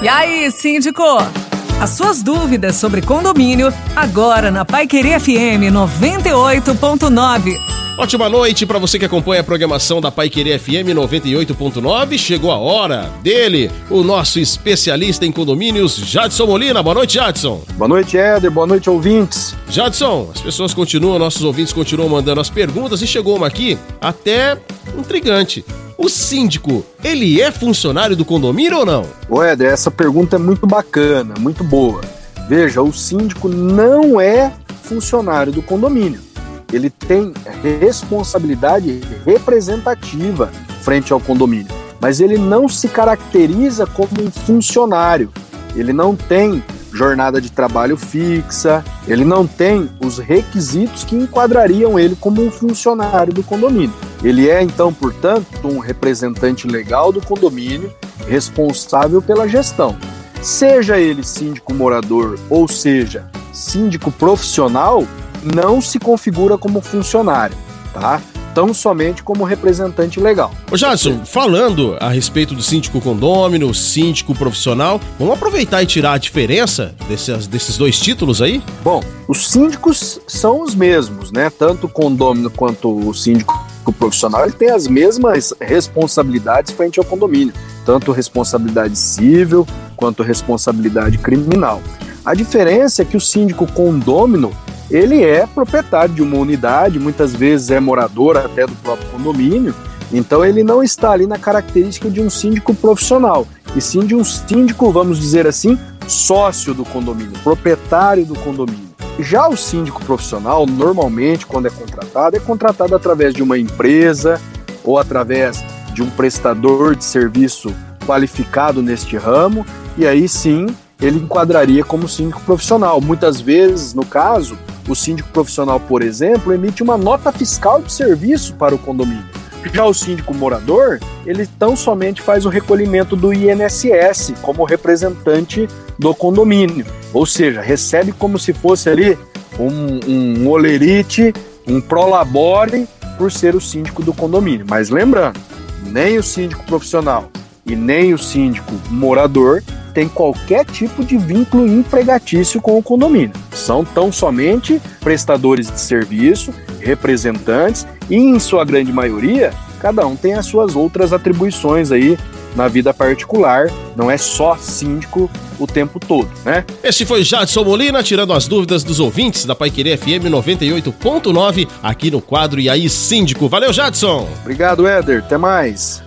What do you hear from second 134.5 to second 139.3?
representante do condomínio. Ou seja, recebe como se fosse ali